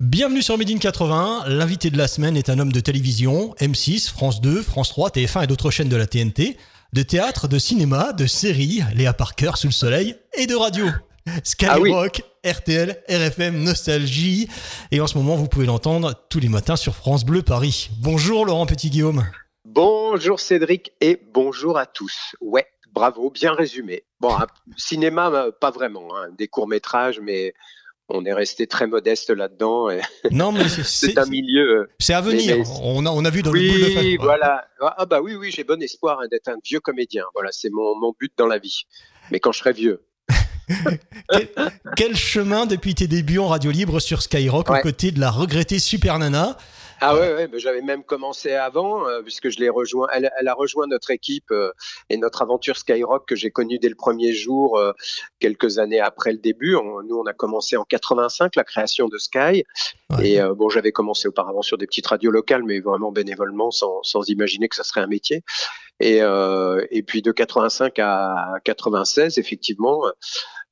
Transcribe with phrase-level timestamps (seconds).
[0.00, 1.44] Bienvenue sur Made in 80.
[1.46, 5.44] L'invité de la semaine est un homme de télévision, M6, France 2, France 3, TF1
[5.44, 6.58] et d'autres chaînes de la TNT,
[6.92, 10.84] de théâtre, de cinéma, de séries, Léa Parker sous le soleil et de radio.
[11.44, 14.50] Skyrock, RTL, RFM, Nostalgie.
[14.90, 17.88] Et en ce moment, vous pouvez l'entendre tous les matins sur France Bleu Paris.
[18.02, 19.24] Bonjour Laurent Petit-Guillaume.
[19.64, 22.36] Bonjour Cédric et bonjour à tous.
[22.42, 24.04] Ouais, bravo, bien résumé.
[24.20, 24.36] Bon,
[24.76, 27.54] cinéma, euh, pas vraiment, hein, des courts-métrages, mais
[28.08, 29.88] on est resté très modeste là-dedans.
[30.30, 31.80] Non, mais c'est un milieu.
[31.80, 32.58] Euh, c'est à venir.
[32.82, 34.66] On a, on a vu dans oui, le boule de Oui, voilà.
[34.80, 37.24] Ah bah oui, oui, j'ai bon espoir hein, d'être un vieux comédien.
[37.34, 38.82] Voilà, c'est mon, mon but dans la vie.
[39.30, 40.02] Mais quand je serai vieux.
[41.96, 45.78] quel, chemin depuis tes débuts en radio libre sur Skyrock aux côtés de la regrettée
[45.78, 46.56] Super Nana
[47.00, 50.08] ah ouais, ouais j'avais même commencé avant, euh, puisque je l'ai rejoint.
[50.14, 51.70] Elle, elle, a rejoint notre équipe euh,
[52.08, 54.92] et notre aventure Skyrock que j'ai connue dès le premier jour, euh,
[55.38, 56.72] quelques années après le début.
[56.72, 59.64] nous, on a commencé en 85 la création de Sky.
[60.22, 64.28] Et bon, j'avais commencé auparavant sur des petites radios locales, mais vraiment bénévolement, sans, sans
[64.28, 65.42] imaginer que ça serait un métier.
[66.00, 70.04] Et, et puis de 85 à 96, effectivement,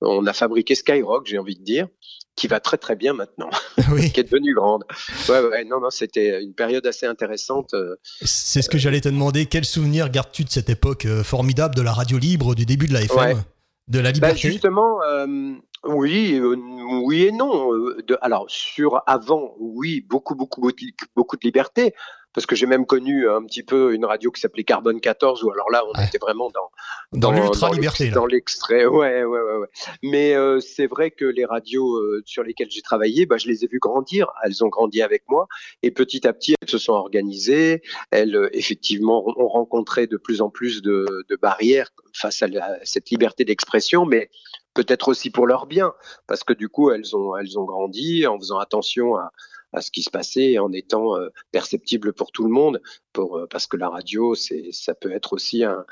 [0.00, 1.88] on a fabriqué Skyrock, j'ai envie de dire
[2.36, 3.50] qui va très très bien maintenant,
[4.12, 4.84] qui est devenue grande.
[5.28, 7.74] Ouais, ouais, non, non, c'était une période assez intéressante.
[7.74, 9.46] Euh, C'est ce que j'allais te demander.
[9.46, 12.92] Quel souvenir gardes-tu de cette époque euh, formidable de la radio libre, du début de
[12.92, 13.42] la FM,
[13.88, 14.50] de la bah, liberté?
[14.50, 15.54] Justement, euh,
[15.84, 17.72] oui, oui et non.
[18.06, 20.70] De, alors sur avant, oui, beaucoup, beaucoup,
[21.14, 21.94] beaucoup de liberté
[22.34, 25.50] parce que j'ai même connu un petit peu une radio qui s'appelait Carbone 14 où
[25.52, 26.70] alors là on était vraiment dans
[27.12, 28.86] dans, l'ultra liberté dans l'extrait.
[28.86, 29.68] Ouais ouais ouais, ouais.
[30.02, 33.64] mais euh, c'est vrai que les radios euh, sur lesquelles j'ai travaillé bah, je les
[33.64, 34.32] ai vues grandir.
[34.42, 35.46] Elles ont grandi avec moi.
[35.82, 37.82] Et petit à petit elles se sont organisées.
[38.10, 42.48] Elles euh, effectivement ont rencontré de plus en plus de, de barrières face à,
[42.82, 44.30] cette liberté d'expression mais
[44.74, 45.94] peut-être aussi pour leur bien.
[46.26, 49.30] Parce que du coup elles ont elles ont grandi en faisant attention à
[49.74, 52.80] à ce qui se passait en étant euh, perceptible pour tout le monde,
[53.12, 55.84] pour, euh, parce que la radio, c'est, ça peut être aussi un,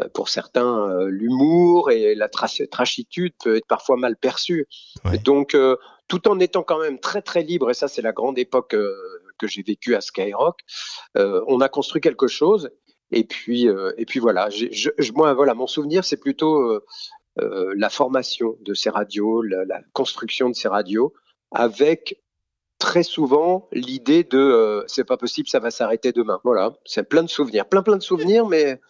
[0.00, 4.66] euh, pour certains l'humour et la trachitude peut être parfois mal perçue.
[5.24, 5.56] Donc,
[6.08, 8.76] tout en étant quand même très très libre, et ça c'est la grande époque
[9.38, 10.60] que j'ai vécue à Skyrock,
[11.14, 12.70] on a construit quelque chose.
[13.10, 14.50] Et puis, et puis voilà.
[14.50, 16.80] Je, moi, voilà, mon souvenir, c'est plutôt
[17.36, 21.14] la formation de ces radios, la, la construction de ces radios,
[21.52, 22.20] avec
[22.80, 26.40] très souvent l'idée de euh, c'est pas possible, ça va s'arrêter demain.
[26.42, 28.80] Voilà, c'est plein de souvenirs, plein plein de souvenirs, mais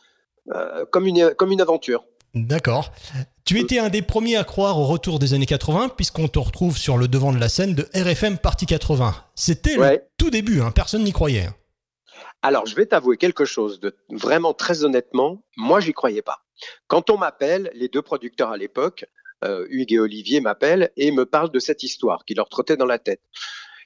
[0.54, 2.04] euh, comme, une, comme une aventure.
[2.34, 2.92] D'accord.
[3.44, 6.78] Tu étais un des premiers à croire au retour des années 80, puisqu'on te retrouve
[6.78, 9.14] sur le devant de la scène de RFM Partie 80.
[9.34, 11.48] C'était le tout début, hein, personne n'y croyait.
[12.42, 16.44] Alors, je vais t'avouer quelque chose de vraiment très honnêtement, moi, j'y croyais pas.
[16.86, 19.04] Quand on m'appelle, les deux producteurs à l'époque,
[19.44, 22.86] euh, Hugues et Olivier m'appellent et me parlent de cette histoire qui leur trottait dans
[22.86, 23.20] la tête.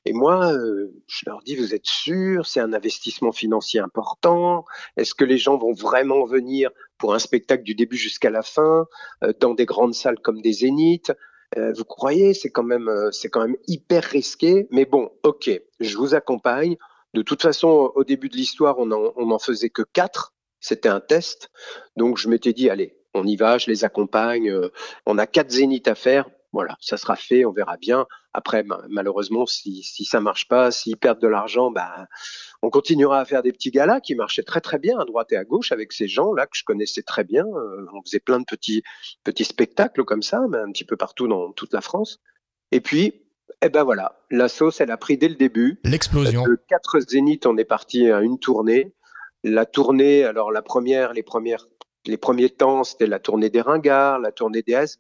[0.06, 4.65] Et moi, euh, je leur dis, vous êtes sûr C'est un investissement financier important
[4.97, 8.87] Est-ce que les gens vont vraiment venir pour un spectacle du début jusqu'à la fin,
[9.22, 11.12] euh, dans des grandes salles comme des Zéniths?
[11.56, 12.34] Euh, Vous croyez?
[12.34, 14.66] C'est quand même, c'est quand même hyper risqué.
[14.70, 15.50] Mais bon, ok,
[15.81, 16.76] je vous accompagne.
[17.15, 20.34] De toute façon, au début de l'histoire, on en, on en faisait que quatre.
[20.60, 21.50] C'était un test.
[21.97, 24.53] Donc, je m'étais dit, allez, on y va, je les accompagne.
[25.06, 26.28] On a quatre zéniths à faire.
[26.53, 28.06] Voilà, ça sera fait, on verra bien.
[28.37, 32.09] Après, malheureusement, si, si ça marche pas, s'ils perdent de l'argent, bah,
[32.62, 35.37] on continuera à faire des petits galas qui marchaient très très bien à droite et
[35.37, 37.45] à gauche avec ces gens-là que je connaissais très bien.
[37.47, 38.83] Euh, on faisait plein de petits
[39.22, 42.19] petits spectacles comme ça, mais un petit peu partout dans toute la France.
[42.72, 43.22] Et puis,
[43.62, 45.78] eh ben voilà, la sauce, elle a pris dès le début.
[45.84, 46.43] L'explosion.
[46.43, 48.95] De quatre zéniths, on est parti à une tournée.
[49.45, 51.66] La tournée, alors la première, les premières
[52.06, 54.97] les premiers temps, c'était la tournée des ringards, la tournée des has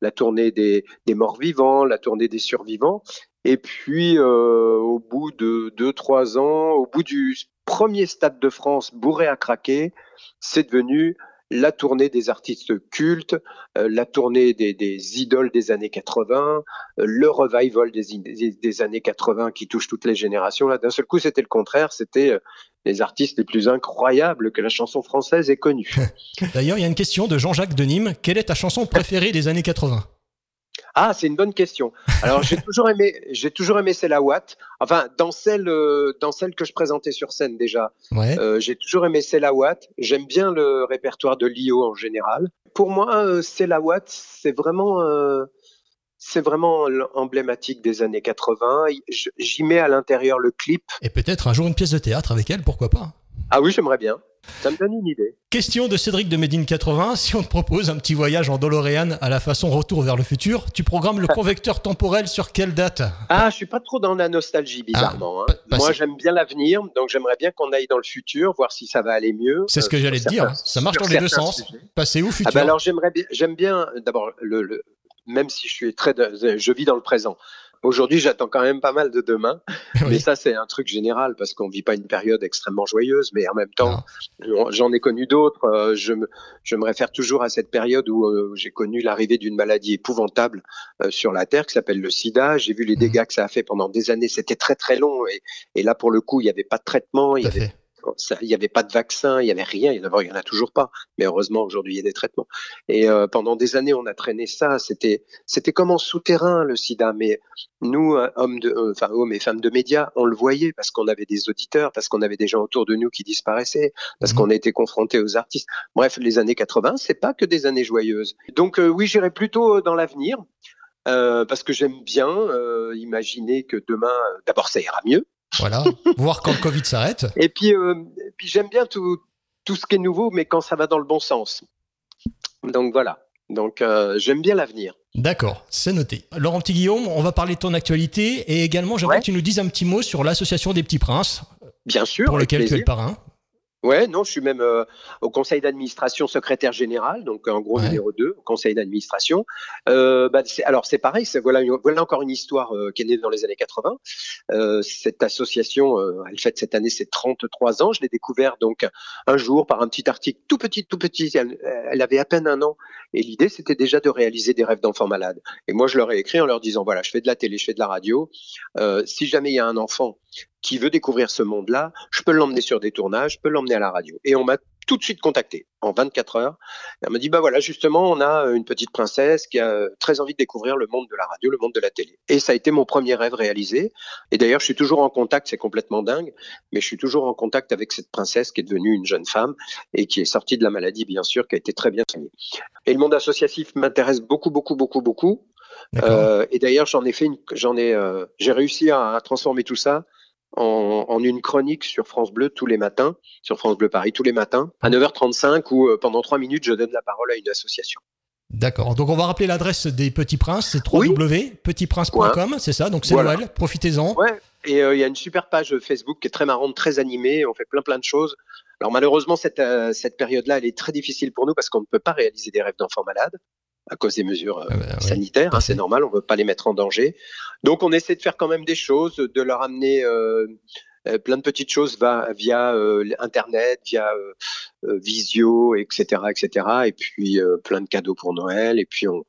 [0.00, 3.02] la tournée des, morts-vivants, la tournée des survivants.
[3.44, 8.50] Et puis, euh, au bout de deux, trois ans, au bout du premier Stade de
[8.50, 9.92] France bourré à craquer,
[10.40, 11.16] c'est devenu
[11.52, 13.36] la tournée des artistes cultes,
[13.76, 16.62] euh, la tournée des, idoles des années 80,
[17.00, 20.68] euh, le revival des, des, années 80 qui touche toutes les générations.
[20.68, 21.92] Là, d'un seul coup, c'était le contraire.
[21.92, 22.38] C'était
[22.84, 25.94] les artistes les plus incroyables que la chanson française ait connus.
[26.54, 28.14] D'ailleurs, il y a une question de Jean-Jacques Denim.
[28.22, 30.04] Quelle est ta chanson préférée des années 80
[30.94, 31.92] ah, c'est une bonne question.
[32.22, 34.56] Alors, j'ai toujours aimé, j'ai toujours aimé Watt.
[34.80, 37.92] Enfin, dans celle, euh, dans celle que je présentais sur scène déjà.
[38.12, 39.20] Euh, j'ai toujours aimé
[39.52, 39.88] Watt.
[39.98, 42.48] J'aime bien le répertoire de Lio en général.
[42.74, 43.42] Pour moi, euh,
[43.80, 45.00] Watt, c'est vraiment,
[46.22, 48.84] c'est vraiment emblématique des années 80.
[49.38, 50.84] J'y mets à l'intérieur le clip.
[51.02, 53.14] Et peut-être un jour une pièce de théâtre avec elle, pourquoi pas
[53.50, 54.18] Ah oui, j'aimerais bien.
[54.62, 55.36] Ça me donne une idée.
[55.50, 57.16] Question de Cédric de Médine 80.
[57.16, 60.22] Si on te propose un petit voyage en DeLorean à la façon Retour vers le
[60.22, 63.02] futur, tu programmes le convecteur temporel sur quelle date?
[63.28, 65.44] Ah, je suis pas trop dans la nostalgie, bizarrement.
[65.48, 65.76] Ah, hein.
[65.78, 69.02] Moi, j'aime bien l'avenir, donc j'aimerais bien qu'on aille dans le futur, voir si ça
[69.02, 69.64] va aller mieux.
[69.68, 70.54] C'est ce que euh, j'allais te dire.
[70.56, 71.62] Ça marche dans les deux sens.
[71.94, 72.52] Passé ou Ah futur?
[72.54, 74.82] bah alors j'aimerais bien, j'aime bien d'abord le, le-
[75.26, 77.36] même si je suis très, de- je vis dans le présent.
[77.82, 79.62] Aujourd'hui, j'attends quand même pas mal de demain,
[80.02, 80.20] mais Oui.
[80.20, 83.54] ça c'est un truc général parce qu'on vit pas une période extrêmement joyeuse, mais en
[83.54, 84.04] même temps,
[84.68, 85.64] j'en ai connu d'autres.
[85.64, 86.28] Euh, Je me,
[86.62, 90.62] je me réfère toujours à cette période où euh, j'ai connu l'arrivée d'une maladie épouvantable
[91.02, 92.58] euh, sur la Terre qui s'appelle le SIDA.
[92.58, 93.00] J'ai vu les Mhm.
[93.00, 94.28] dégâts que ça a fait pendant des années.
[94.28, 95.40] C'était très très long et,
[95.74, 97.72] et là pour le coup, il n'y avait pas de traitement, il y avait
[98.40, 99.98] il n'y avait pas de vaccin, il n'y avait rien.
[100.00, 100.90] D'abord, il n'y en a toujours pas.
[101.18, 102.46] Mais heureusement, aujourd'hui, il y a des traitements.
[102.88, 104.78] Et euh, pendant des années, on a traîné ça.
[104.78, 107.12] C'était, c'était comme en souterrain, le sida.
[107.12, 107.40] Mais
[107.80, 110.90] nous, euh, hommes, de, euh, enfin, hommes et femmes de médias, on le voyait parce
[110.90, 114.32] qu'on avait des auditeurs, parce qu'on avait des gens autour de nous qui disparaissaient, parce
[114.32, 114.38] Mhm.
[114.38, 115.68] qu'on était confrontés aux artistes.
[115.94, 118.36] Bref, les années 80, c'est pas que des années joyeuses.
[118.56, 120.38] Donc, euh, oui, j'irai plutôt dans l'avenir.
[121.04, 122.28] parce que j'aime bien
[122.94, 124.12] imaginer que demain,
[124.46, 125.26] d'abord, ça ira mieux.
[125.58, 125.84] Voilà.
[126.16, 127.26] Voir quand le Covid s'arrête.
[127.36, 127.94] Et puis, euh,
[128.26, 129.18] et puis j'aime bien tout,
[129.64, 131.64] tout ce qui est nouveau, mais quand ça va dans le bon sens.
[132.62, 133.18] Donc voilà.
[133.48, 134.94] Donc euh, j'aime bien l'avenir.
[135.16, 136.24] D'accord, c'est noté.
[136.36, 139.20] Laurent Petit Guillaume, on va parler de ton actualité et également j'aimerais Ouais.
[139.20, 141.42] que tu nous dises un petit mot sur l'association des petits princes
[141.84, 142.26] Bien sûr.
[142.26, 143.16] pour lequel tu es le parrain.
[143.82, 144.84] Ouais, non, je suis même euh,
[145.22, 147.86] au conseil d'administration secrétaire général, donc en gros Ouais.
[147.86, 149.46] numéro 2, au conseil d'administration.
[149.88, 153.16] Euh, bah, alors c'est pareil, voilà, une- voilà encore une histoire euh, qui est née
[153.16, 153.96] dans les années 80.
[154.52, 157.92] Euh, cette association, euh, elle fête cette année ses 33 ans.
[157.94, 158.86] Je l'ai découvert donc
[159.26, 161.30] un jour par un petit article tout petit, tout petit.
[161.34, 161.58] Elle,
[161.90, 162.76] elle avait à peine un an
[163.14, 165.40] et l'idée c'était déjà de réaliser des rêves d'enfants malades.
[165.68, 167.56] Et moi je leur ai écrit en leur disant voilà, je fais de la télé,
[167.56, 168.30] je fais de la radio.
[168.78, 170.18] Euh, si jamais il y a un enfant
[170.62, 173.78] qui veut découvrir ce monde-là, je peux l'emmener sur des tournages, je peux l'emmener à
[173.78, 174.18] la radio.
[174.24, 176.58] Et on m'a tout de suite contacté en 24 heures.
[177.00, 180.32] Elle m'a dit bah voilà justement on a une petite princesse qui a très envie
[180.32, 182.18] de découvrir le monde de la radio, le monde de la télé.
[182.28, 183.92] Et ça a été mon premier rêve réalisé.
[184.32, 186.32] Et d'ailleurs je suis toujours en contact, c'est complètement dingue,
[186.72, 189.54] mais je suis toujours en contact avec cette princesse qui est devenue une jeune femme
[189.94, 192.32] et qui est sortie de la maladie bien sûr, qui a été très bien soignée.
[192.86, 195.46] Et le monde associatif m'intéresse beaucoup beaucoup beaucoup beaucoup.
[196.02, 199.76] Euh, et d'ailleurs, j'en ai fait j'en ai, euh, j'ai réussi à, à transformer tout
[199.76, 200.04] ça
[200.56, 204.22] en, en une chronique sur France Bleu tous les matins, sur France Bleu Paris tous
[204.22, 207.48] les matins, à 9h35 où euh, pendant trois minutes je donne la parole à une
[207.48, 208.00] association.
[208.50, 208.96] D'accord.
[208.96, 211.08] Donc on va rappeler l'adresse des petits princes, c'est Oui.
[211.08, 213.36] www.petitprince.com, c'est ça Donc c'est Voilà.
[213.36, 214.14] Noël, profitez-en.
[214.14, 214.40] Ouais.
[214.64, 217.46] Et euh, il y a une super page Facebook qui est très marrante, très animée.
[217.46, 218.34] On fait plein plein de choses.
[218.80, 221.86] Alors malheureusement cette euh, cette période-là, elle est très difficile pour nous parce qu'on ne
[221.90, 223.36] peut pas réaliser des rêves d'enfants malades
[223.90, 225.00] à cause des mesures euh, Ah bah, ouais.
[225.06, 225.54] sanitaires.
[225.54, 227.16] hein, c'est normal, on veut pas les mettre en danger.
[227.64, 230.46] Donc on essaie de faire quand même des choses, de leur amener euh,
[231.08, 232.74] euh, plein de petites choses va- via
[233.18, 234.08] internet, via
[234.84, 236.66] visio, etc., etc.
[236.86, 238.78] Et puis plein de cadeaux pour Noël.
[238.78, 239.24] Et puis on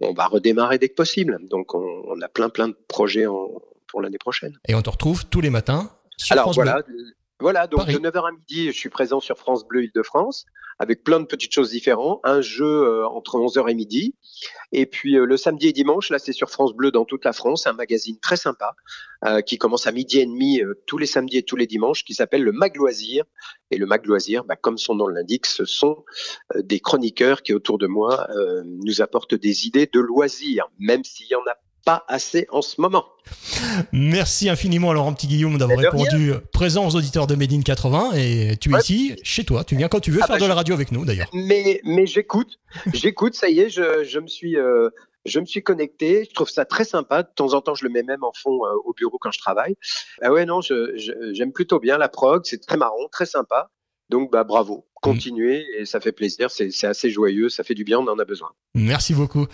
[0.00, 1.38] on va redémarrer dès que possible.
[1.50, 3.48] Donc on, on a plein plein de projets en,
[3.86, 4.58] pour l'année prochaine.
[4.66, 6.96] Et on te retrouve tous les matins sur Alors France voilà, Bleu.
[7.44, 7.66] Voilà.
[7.66, 7.92] Donc Paris.
[7.92, 10.46] de 9h à midi, je suis présent sur France Bleu Île-de-France
[10.78, 12.20] avec plein de petites choses différentes.
[12.24, 14.14] Un jeu euh, entre 11h et midi.
[14.72, 17.34] Et puis euh, le samedi et dimanche, là, c'est sur France Bleu dans toute la
[17.34, 18.74] France, un magazine très sympa
[19.26, 22.14] euh, qui commence à midi et demi tous les samedis et tous les dimanches, qui
[22.14, 23.24] s'appelle le Mag Loisir.
[23.70, 26.02] Et le Mag Loisir, bah, comme son nom l'indique, ce sont
[26.56, 28.26] des chroniqueurs qui autour de moi
[28.64, 32.80] nous apportent des idées de loisirs, même s'il y en a pas assez en ce
[32.80, 33.04] moment.
[33.92, 38.56] Merci infiniment à Laurent Petit Guillaume d'avoir répondu présent aux auditeurs de Médine 80 et
[38.60, 38.80] tu es Ouais.
[38.80, 39.64] ici chez toi.
[39.64, 41.28] Tu viens quand tu veux Ah faire bah, de la radio avec nous d'ailleurs.
[41.32, 42.58] mais mais j'écoute,
[42.92, 44.88] j'écoute, ça y est, je, je me suis euh,
[45.26, 47.22] je me suis connecté, je trouve ça très sympa.
[47.22, 49.38] De temps en temps, je le mets même en fond euh, au bureau quand je
[49.38, 49.74] travaille.
[50.22, 53.70] Ah ouais, non, je- je- j'aime plutôt bien la prog, c'est très marrant, très sympa.
[54.10, 57.98] Donc bah bravo, continuez et ça fait plaisir, c'est assez joyeux, ça fait du bien,
[58.00, 58.50] on en a besoin.
[58.74, 59.46] Merci beaucoup.